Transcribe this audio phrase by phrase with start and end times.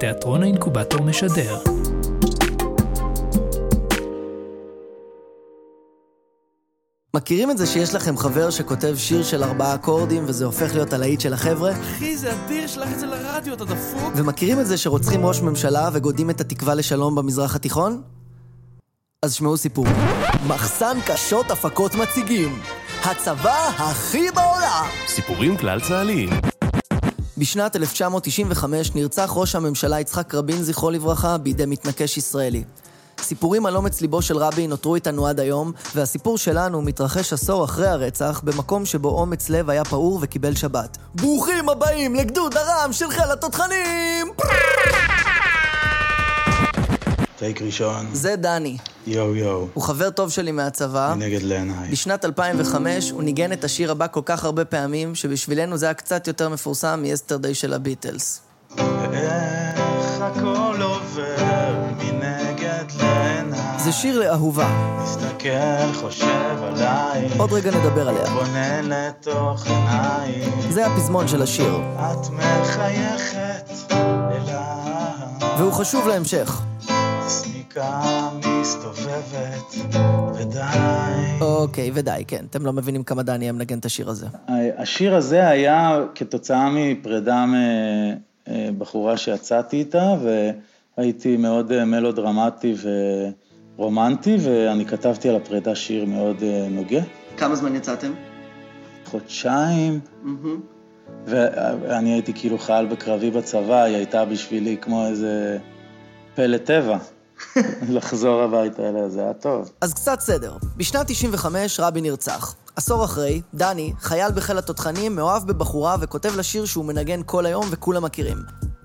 [0.00, 1.58] תיאטרון האינקובטור משדר.
[7.16, 11.20] מכירים את זה שיש לכם חבר שכותב שיר של ארבעה אקורדים וזה הופך להיות הלהיט
[11.20, 11.72] של החבר'ה?
[11.72, 14.12] אחי, זה אדיר, שלח את זה לרדיו, אתה דפוק?
[14.16, 18.02] ומכירים את זה שרוצחים ראש ממשלה וגודים את התקווה לשלום במזרח התיכון?
[19.22, 19.86] אז שמעו סיפור.
[20.46, 22.58] מחסן קשות הפקות מציגים.
[23.04, 24.86] הצבא הכי בעולם!
[25.06, 26.30] סיפורים כלל צה"ליים.
[27.38, 32.64] בשנת 1995 נרצח ראש הממשלה יצחק רבין, זכרו לברכה, בידי מתנקש ישראלי.
[33.20, 37.88] סיפורים על אומץ ליבו של רבין נותרו איתנו עד היום, והסיפור שלנו מתרחש עשור אחרי
[37.88, 40.98] הרצח, במקום שבו אומץ לב היה פעור וקיבל שבת.
[41.14, 44.26] ברוכים הבאים לגדוד הרם של חיל התותחנים!
[47.38, 48.76] טייק ראשון, זה דני.
[49.06, 51.14] יואו יואו, הוא חבר טוב שלי מהצבא.
[51.16, 51.90] מנגד לעיניי.
[51.90, 56.26] בשנת 2005 הוא ניגן את השיר הבא כל כך הרבה פעמים, שבשבילנו זה היה קצת
[56.26, 58.40] יותר מפורסם מ-Yesterday של הביטלס.
[58.78, 63.78] איך הכל עובר מנגד לעיניי.
[63.78, 64.98] זה שיר לאהובה.
[65.02, 68.26] מסתכל, חושב עליי, עוד רגע נדבר עליה.
[68.26, 70.50] פונה לתוך עיניי.
[70.70, 75.58] זה הפזמון של השיר, את מחייכת אליי.
[75.58, 76.60] והוא חשוב להמשך.
[78.60, 79.74] מסתובבת,
[80.34, 80.60] ודי.
[81.40, 82.44] אוקיי, ודי, כן.
[82.50, 84.26] אתם לא מבינים כמה דני היה מנגן את השיר הזה.
[84.76, 87.44] השיר הזה היה כתוצאה מפרידה
[88.48, 90.14] מבחורה שיצאתי איתה,
[90.96, 92.74] והייתי מאוד אה, מלודרמטי
[93.76, 97.02] ורומנטי, ואני כתבתי על הפרידה שיר מאוד אה, נוגע.
[97.36, 98.12] כמה זמן יצאתם?
[99.04, 100.00] חודשיים,
[101.26, 105.58] ואני הייתי כאילו חייל בקרבי בצבא, היא הייתה בשבילי כמו איזה
[106.34, 106.98] פלא טבע.
[107.96, 109.70] לחזור הביתה אליה, זה היה טוב.
[109.80, 110.56] אז קצת סדר.
[110.76, 112.54] בשנת 95 רבין נרצח.
[112.76, 117.66] עשור אחרי, דני, חייל בחיל התותחנים, מאוהב בבחורה וכותב לה שיר שהוא מנגן כל היום
[117.70, 118.38] וכולם מכירים.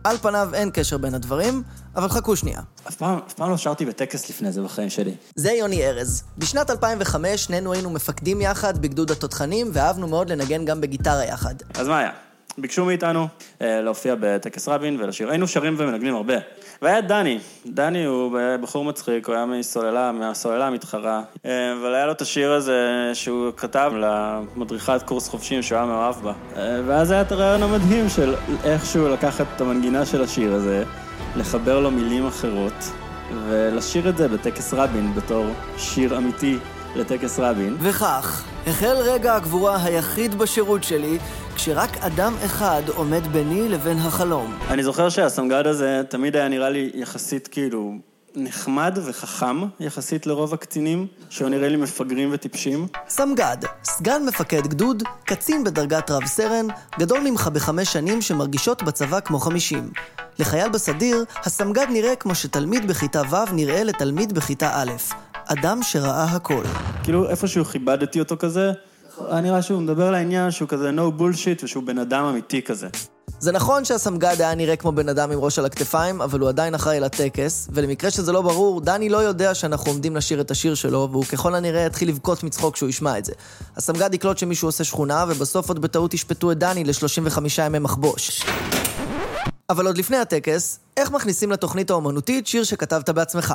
[0.04, 1.64] על פניו אין קשר בין הדברים,
[1.96, 2.62] אבל חכו שנייה.
[2.88, 5.16] אף פעם, אף פעם לא שרתי בטקס לפני זה בחיים שלי.
[5.36, 6.24] זה יוני ארז.
[6.38, 11.56] בשנת 2005 שנינו היינו מפקדים יחד בגדוד התותחנים, ואהבנו מאוד לנגן גם בגיטרה יחד.
[11.74, 12.12] אז מה היה?
[12.58, 13.28] ביקשו מאיתנו
[13.62, 15.30] אה, להופיע בטקס רבין ולשיר.
[15.30, 16.34] היינו שרים ומנגנים הרבה.
[16.82, 17.40] והיה דני.
[17.66, 21.22] דני הוא בחור מצחיק, הוא היה מסוללה, מהסוללה המתחרה.
[21.46, 26.16] אה, אבל היה לו את השיר הזה שהוא כתב למדריכת קורס חופשים שהוא היה מאוהב
[26.16, 26.34] בה.
[26.58, 30.84] אה, ואז היה את הרעיון המדהים של איכשהו לקחת את המנגינה של השיר הזה,
[31.36, 32.92] לחבר לו מילים אחרות,
[33.48, 35.46] ולשיר את זה בטקס רבין בתור
[35.78, 36.58] שיר אמיתי
[36.96, 37.78] לטקס רבין.
[37.80, 41.18] וכך, החל רגע הגבורה היחיד בשירות שלי,
[41.56, 44.58] כשרק אדם אחד עומד ביני לבין החלום.
[44.70, 47.94] אני זוכר שהסמג"ד הזה תמיד היה נראה לי יחסית כאילו
[48.36, 52.88] נחמד וחכם יחסית לרוב הקצינים, שהיו נראה לי מפגרים וטיפשים.
[53.10, 56.68] סמג"ד, סגן מפקד גדוד, קצין בדרגת רב סרן,
[57.00, 59.92] גדול ממך בחמש שנים שמרגישות בצבא כמו חמישים.
[60.40, 64.92] לחייל בסדיר, הסמג"ד נראה כמו שתלמיד בכיתה ו' נראה לתלמיד בכיתה א'.
[65.46, 66.64] אדם שראה הכל.
[67.04, 68.72] כאילו איפשהו כיבדתי אותו כזה,
[69.30, 72.88] היה נראה שהוא מדבר לעניין שהוא כזה no bullshit ושהוא בן אדם אמיתי כזה.
[73.40, 76.76] זה נכון שהסמג"ד היה נראה כמו בן אדם עם ראש על הכתפיים, אבל הוא עדיין
[76.76, 81.08] אחראי לטקס, ולמקרה שזה לא ברור, דני לא יודע שאנחנו עומדים לשיר את השיר שלו,
[81.12, 83.34] והוא ככל הנראה יתחיל לבכות מצחוק כשהוא ישמע את זה.
[83.78, 88.44] הסמג"ד יקלוט שמישהו עושה שכונה, ובסוף עוד בטעות ישפטו את דני ל-35 ימי מחבוש.
[89.70, 93.54] אבל עוד לפני הטקס, איך מכניסים לתוכנית האומנותית שיר שכתבת בעצמך?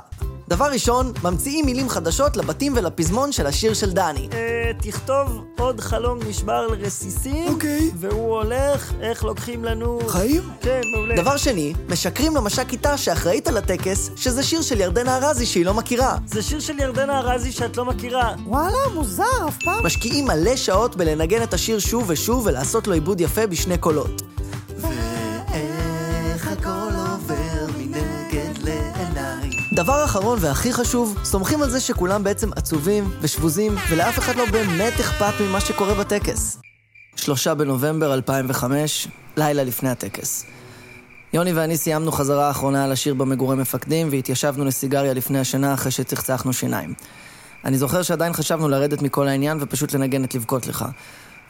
[0.49, 4.29] דבר ראשון, ממציאים מילים חדשות לבתים ולפזמון של השיר של דני.
[4.33, 7.49] אה, תכתוב עוד חלום נשבר לרסיסים.
[7.49, 7.91] אוקיי.
[7.95, 10.01] והוא הולך, איך לוקחים לנו...
[10.07, 10.43] חיים?
[10.61, 11.17] כן, מעולה.
[11.17, 15.75] דבר שני, משקרים למש"ק כיתה שאחראית על הטקס, שזה שיר של ירדנה ארזי שהיא לא
[15.75, 16.17] מכירה.
[16.27, 18.35] זה שיר של ירדנה ארזי שאת לא מכירה.
[18.47, 19.87] וואלה, מוזר, אף פעם.
[19.87, 24.23] משקיעים מלא שעות בלנגן את השיר שוב ושוב ולעשות לו עיבוד יפה בשני קולות.
[29.79, 34.93] דבר אחרון והכי חשוב, סומכים על זה שכולם בעצם עצובים ושבוזים, ולאף אחד לא באמת
[35.01, 36.59] אכפת ממה שקורה בטקס.
[37.17, 40.45] שלושה בנובמבר 2005, לילה לפני הטקס.
[41.33, 46.53] יוני ואני סיימנו חזרה האחרונה על השיר במגורי מפקדים, והתיישבנו לסיגריה לפני השינה אחרי שצחצחנו
[46.53, 46.95] שיניים.
[47.65, 50.85] אני זוכר שעדיין חשבנו לרדת מכל העניין ופשוט לנגן את לבכות לך.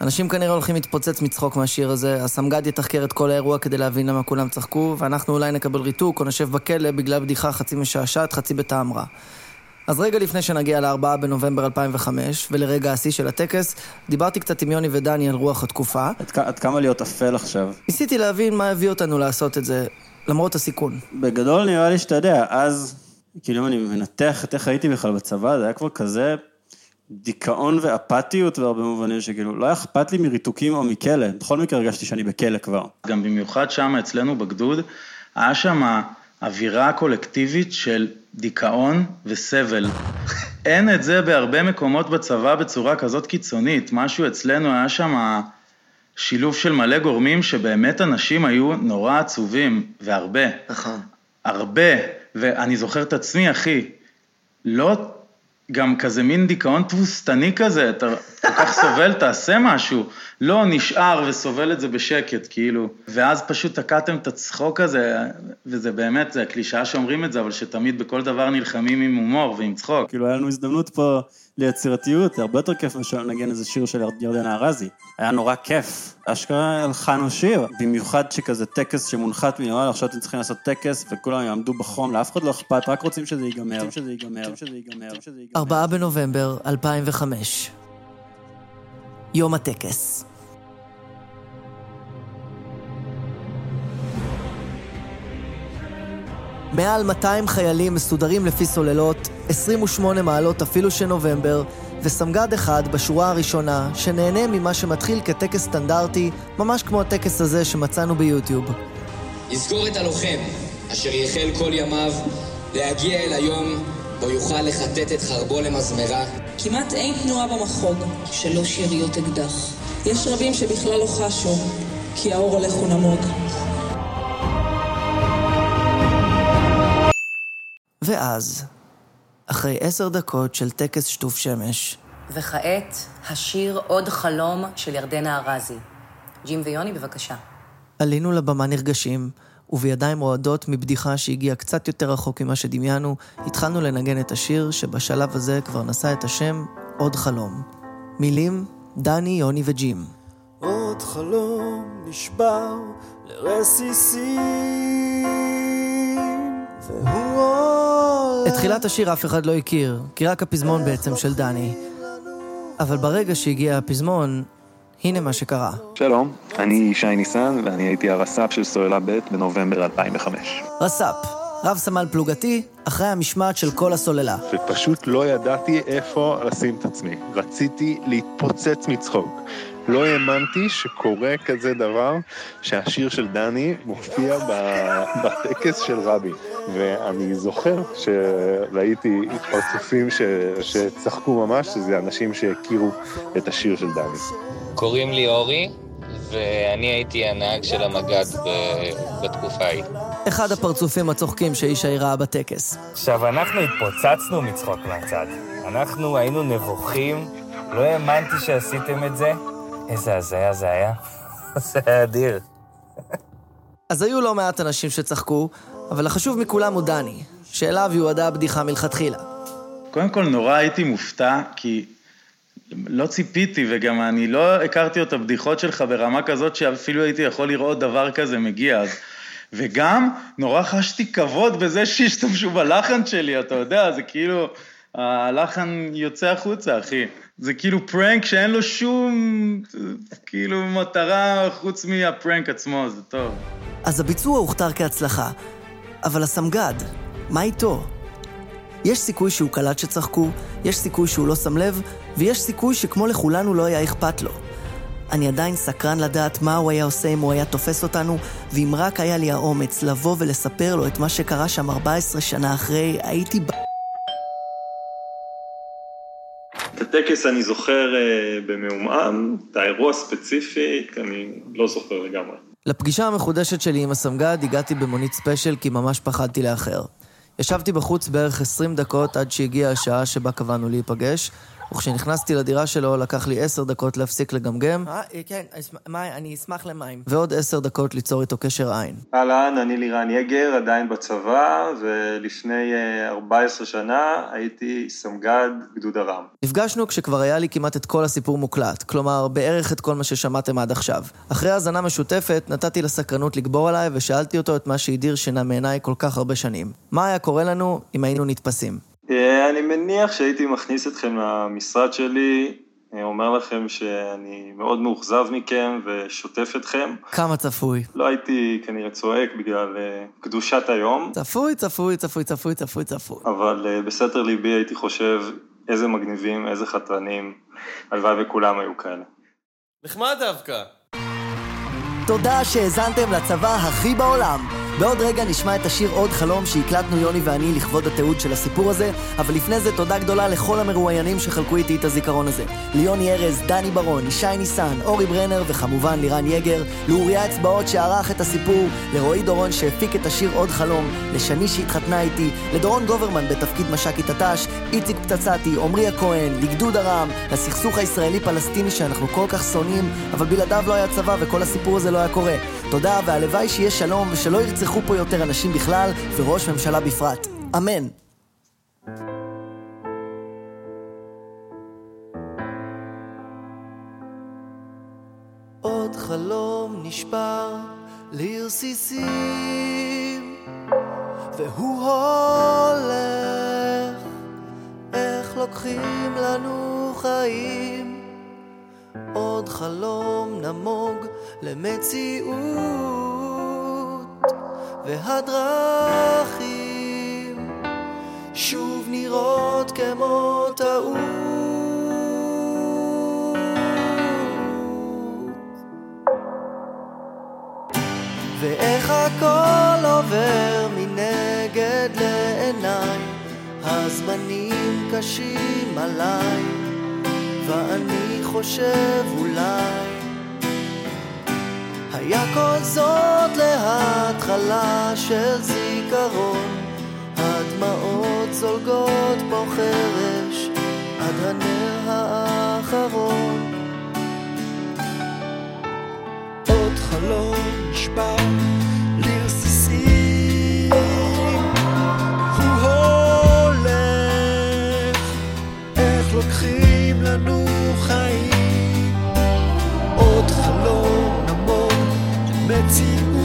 [0.00, 4.22] אנשים כנראה הולכים להתפוצץ מצחוק מהשיר הזה, הסמג"ד יתחקר את כל האירוע כדי להבין למה
[4.22, 8.92] כולם צחקו, ואנחנו אולי נקבל ריתוק או נשב בכלא בגלל בדיחה חצי משעשעת, חצי בטעם
[8.92, 9.04] רע.
[9.86, 13.74] אז רגע לפני שנגיע ל-4 בנובמבר 2005, ולרגע השיא של הטקס,
[14.08, 16.10] דיברתי קצת עם יוני ודני על רוח התקופה.
[16.34, 17.72] עד כמה להיות אפל עכשיו?
[17.88, 19.86] ניסיתי להבין מה הביא אותנו לעשות את זה,
[20.28, 21.00] למרות הסיכון.
[21.20, 22.94] בגדול נראה לי שאתה יודע, אז,
[23.42, 26.36] כאילו אם אני מנתח את איך הייתי בכלל בצבא, זה היה כבר כזה
[27.10, 32.06] דיכאון ואפתיות בהרבה מובנים, שכאילו לא היה אכפת לי מריתוקים או מכלא, בכל מקרה הרגשתי
[32.06, 32.86] שאני בכלא כבר.
[33.06, 34.80] גם במיוחד שם אצלנו בגדוד,
[35.34, 36.02] היה שם
[36.42, 39.86] אווירה קולקטיבית של דיכאון וסבל.
[40.66, 43.90] אין את זה בהרבה מקומות בצבא בצורה כזאת קיצונית.
[43.92, 45.40] משהו אצלנו היה שם
[46.16, 50.46] שילוב של מלא גורמים שבאמת אנשים היו נורא עצובים, והרבה.
[50.70, 51.00] נכון.
[51.44, 51.96] הרבה,
[52.34, 53.88] ואני זוכר את עצמי, אחי,
[54.64, 55.17] לא
[55.72, 58.06] גם כזה מין דיכאון תבוסתני כזה, אתה
[58.40, 60.06] כל כך סובל, תעשה משהו.
[60.40, 62.88] לא, נשאר וסובל את זה בשקט, כאילו.
[63.08, 65.16] ואז פשוט תקעתם את הצחוק הזה,
[65.66, 69.74] וזה באמת, זה הקלישאה שאומרים את זה, אבל שתמיד בכל דבר נלחמים עם הומור ועם
[69.74, 70.08] צחוק.
[70.08, 71.20] כאילו, היה לנו הזדמנות פה
[71.58, 74.88] ליצירתיות, הרבה יותר כיף מאשר לנגן איזה שיר של ירדנה ארזי.
[75.18, 76.14] היה נורא כיף.
[76.26, 81.72] אשכרה הלחנו שיר, במיוחד שכזה טקס שמונחת מלמעלה, עכשיו אתם צריכים לעשות טקס, וכולם יעמדו
[81.72, 85.06] בחום, לאף אחד לא אכפת, רק רוצים שזה ייגמר, רוצים שזה ייגמר, רוצים שזה ייגמר,
[85.06, 85.57] רוצים שזה ייגמר.
[85.58, 87.70] 4 בנובמבר 2005.
[89.34, 90.24] יום הטקס.
[96.72, 101.62] מעל 200 חיילים מסודרים לפי סוללות, 28 מעלות אפילו שנובמבר,
[102.02, 108.64] וסמג"ד אחד בשורה הראשונה, שנהנה ממה שמתחיל כטקס סטנדרטי, ממש כמו הטקס הזה שמצאנו ביוטיוב.
[109.50, 110.38] יזכור את הלוחם,
[110.92, 112.12] אשר יחל כל ימיו,
[112.74, 116.24] להגיע אל היום בו יוכל לכתת את חרבו למזמרה.
[116.58, 119.52] כמעט אין תנועה במחוג שלא שאריות אקדח.
[120.06, 121.54] יש רבים שבכלל לא חשו,
[122.16, 123.20] כי האור הולך ונמוג.
[128.04, 128.64] ואז,
[129.46, 131.98] אחרי עשר דקות של טקס שטוף שמש,
[132.30, 132.96] וכעת,
[133.30, 135.78] השיר עוד חלום של ירדנה ארזי.
[136.46, 137.34] ג'ים ויוני, בבקשה.
[137.98, 139.30] עלינו לבמה נרגשים,
[139.70, 145.60] ובידיים רועדות מבדיחה שהגיעה קצת יותר רחוק ממה שדמיינו, התחלנו לנגן את השיר שבשלב הזה
[145.64, 146.64] כבר נשא את השם
[146.98, 147.62] עוד חלום.
[148.18, 148.64] מילים,
[148.96, 150.04] דני, יוני וג'ים.
[150.60, 152.74] עוד חלום נשבר
[153.26, 154.38] לרסיסים,
[156.88, 158.46] והוא עוד...
[158.46, 161.74] את תחילת השיר אף אחד לא הכיר, כי רק הפזמון בעצם של דני.
[162.80, 164.44] אבל ברגע שהגיע הפזמון,
[165.04, 165.70] הנה מה שקרה.
[165.94, 170.62] שלום, אני שי ניסן, ואני הייתי הרס"פ של סוללה ב' בנובמבר 2005.
[170.80, 171.14] רס"פ,
[171.64, 174.36] רב סמל פלוגתי, אחרי המשמעת של כל הסוללה.
[174.54, 177.16] ופשוט לא ידעתי איפה לשים את עצמי.
[177.34, 179.40] רציתי להתפוצץ מצחוק.
[179.88, 182.16] לא האמנתי שקורה כזה דבר
[182.62, 184.38] שהשיר של דני מופיע
[185.24, 186.34] בטקס של רבין.
[186.74, 189.20] ואני זוכר שראיתי
[189.50, 190.22] פרצופים ש...
[190.60, 192.90] שצחקו ממש, שזה אנשים שהכירו
[193.36, 194.18] את השיר של דני.
[194.74, 195.70] קוראים לי אורי,
[196.30, 198.24] ואני הייתי הנהג של המג"ד
[199.22, 199.84] בתקופה ההיא.
[200.28, 202.76] אחד הפרצופים הצוחקים שישי ראה בטקס.
[202.92, 205.26] עכשיו, אנחנו התפוצצנו מצחוק מהצד.
[205.66, 207.28] אנחנו היינו נבוכים,
[207.72, 209.32] לא האמנתי שעשיתם את זה.
[209.88, 210.92] איזה הזיה זה היה.
[211.72, 212.40] זה היה אדיר.
[213.90, 215.48] אז היו לא מעט אנשים שצחקו,
[215.90, 219.18] אבל החשוב מכולם הוא דני, שאליו יועדה הבדיחה מלכתחילה.
[219.90, 221.84] קודם כל, נורא הייתי מופתע, כי
[222.86, 227.78] לא ציפיתי, וגם אני לא הכרתי את הבדיחות שלך ברמה כזאת שאפילו הייתי יכול לראות
[227.78, 228.80] דבר כזה מגיע.
[228.80, 228.88] אז...
[229.52, 234.50] וגם, נורא חשתי כבוד בזה שהשתמשו בלחן שלי, אתה יודע, זה כאילו,
[234.94, 237.06] הלחן יוצא החוצה, אחי.
[237.38, 239.62] זה כאילו פרנק שאין לו שום,
[240.26, 243.34] כאילו, מטרה חוץ מהפרנק עצמו, זה טוב.
[243.84, 245.30] אז הביצוע הוכתר כהצלחה,
[246.04, 246.74] אבל הסמג"ד,
[247.30, 247.82] מה איתו?
[248.84, 250.28] יש סיכוי שהוא קלט שצחקו,
[250.64, 251.82] יש סיכוי שהוא לא שם לב,
[252.16, 254.30] ויש סיכוי שכמו לכולנו לא היה אכפת לו.
[255.12, 258.18] אני עדיין סקרן לדעת מה הוא היה עושה אם הוא היה תופס אותנו,
[258.52, 262.98] ואם רק היה לי האומץ לבוא ולספר לו את מה שקרה שם 14 שנה אחרי,
[263.02, 263.50] הייתי ב...
[266.74, 272.47] את הטקס אני זוכר uh, במעומעם, את האירוע הספציפי, אני לא זוכר לגמרי.
[272.66, 276.82] לפגישה המחודשת שלי עם הסמג"ד הגעתי במונית ספיישל כי ממש פחדתי לאחר.
[277.38, 281.30] ישבתי בחוץ בערך 20 דקות עד שהגיעה השעה שבה קבענו להיפגש,
[281.72, 284.88] וכשנכנסתי לדירה שלו לקח לי 10 דקות להפסיק לגמגם.
[284.88, 285.42] אה, כן,
[285.94, 287.02] אני אשמח למים.
[287.06, 288.96] ועוד 10 דקות ליצור איתו קשר עין.
[289.14, 292.72] אהלן, אני לירן יגר, עדיין בצבא, ולפני
[293.08, 296.24] 14 שנה הייתי סמג"ד גדוד ארם.
[296.44, 300.58] נפגשנו כשכבר היה לי כמעט את כל הסיפור מוקלט, כלומר, בערך את כל מה ששמעתם
[300.58, 301.04] עד עכשיו.
[301.28, 305.94] אחרי האזנה משותפת, נתתי לסקרנות לגבור עליי ושאלתי אותו את מה שהדיר שינה מעיניי כל
[305.98, 306.72] כך הרבה שנים.
[306.90, 308.87] מה היה קורה לנו אם היינו נתפסים?
[309.50, 312.56] אני מניח שהייתי מכניס אתכם למשרד שלי,
[313.02, 316.94] אומר לכם שאני מאוד מאוכזב מכם ושוטף אתכם.
[317.12, 317.84] כמה צפוי.
[317.94, 319.76] לא הייתי כנראה צועק בגלל
[320.20, 321.12] קדושת היום.
[321.14, 323.18] צפוי, צפוי, צפוי, צפוי, צפוי, צפוי.
[323.24, 325.22] אבל בסתר ליבי הייתי חושב
[325.68, 327.34] איזה מגניבים, איזה חתרנים,
[327.90, 329.04] הלוואי וכולם היו כאלה.
[329.84, 330.62] נחמד דווקא.
[332.06, 334.57] תודה שהאזנתם לצבא הכי בעולם.
[334.78, 338.90] בעוד רגע נשמע את השיר עוד חלום שהקלטנו יוני ואני לכבוד התיעוד של הסיפור הזה,
[339.18, 342.44] אבל לפני זה תודה גדולה לכל המרואיינים שחלקו איתי את הזיכרון הזה.
[342.74, 348.20] ליוני ארז, דני ברון, ישי ניסן, אורי ברנר וכמובן לירן יגר, לאוריה אצבעות שערך את
[348.20, 354.10] הסיפור, לרועי דורון שהפיק את השיר עוד חלום, לשני שהתחתנה איתי, לדורון גוברמן בתפקיד מש"קית
[354.10, 360.64] הת"ש, איציק פצצתי, עמרי הכהן, לגדוד הרם, לסכסוך הישראלי-פלסטיני שאנחנו כל כך שונאים, אבל בלעדיו
[360.66, 362.36] לא היה צבא וכל הסיפור הזה לא היה קורה.
[362.70, 364.42] תודה והלוואי שיהיה שלום ושלא
[364.86, 367.26] פה יותר אנשים בכלל וראש ממשלה בפרט.
[367.56, 367.88] אמן.
[375.60, 377.56] עוד חלום נשבר
[378.12, 379.08] לרסיסים
[381.38, 382.88] והוא הולך
[384.92, 388.00] איך לוקחים לנו חיים
[389.14, 390.96] עוד חלום נמוג
[391.42, 393.17] למציאות
[394.88, 396.38] והדרכים
[398.34, 400.96] שוב נראות כמו טעות.
[408.40, 412.98] ואיך הכל עובר מנגד לעיניי
[413.64, 416.42] הזמנים קשים עליי
[417.46, 419.87] ואני חושב אולי
[422.34, 426.58] כל זאת להתחלה של זיכרון.
[427.16, 430.48] הדמעות זולגות פה חרש
[431.00, 433.52] עד הנר האחרון.
[436.48, 437.36] עוד חלום
[437.70, 438.16] נשבר
[438.98, 440.72] לרסיסים
[442.36, 443.88] הוא הולך.
[445.76, 447.47] איך לוקחים לנו
[452.70, 453.17] It's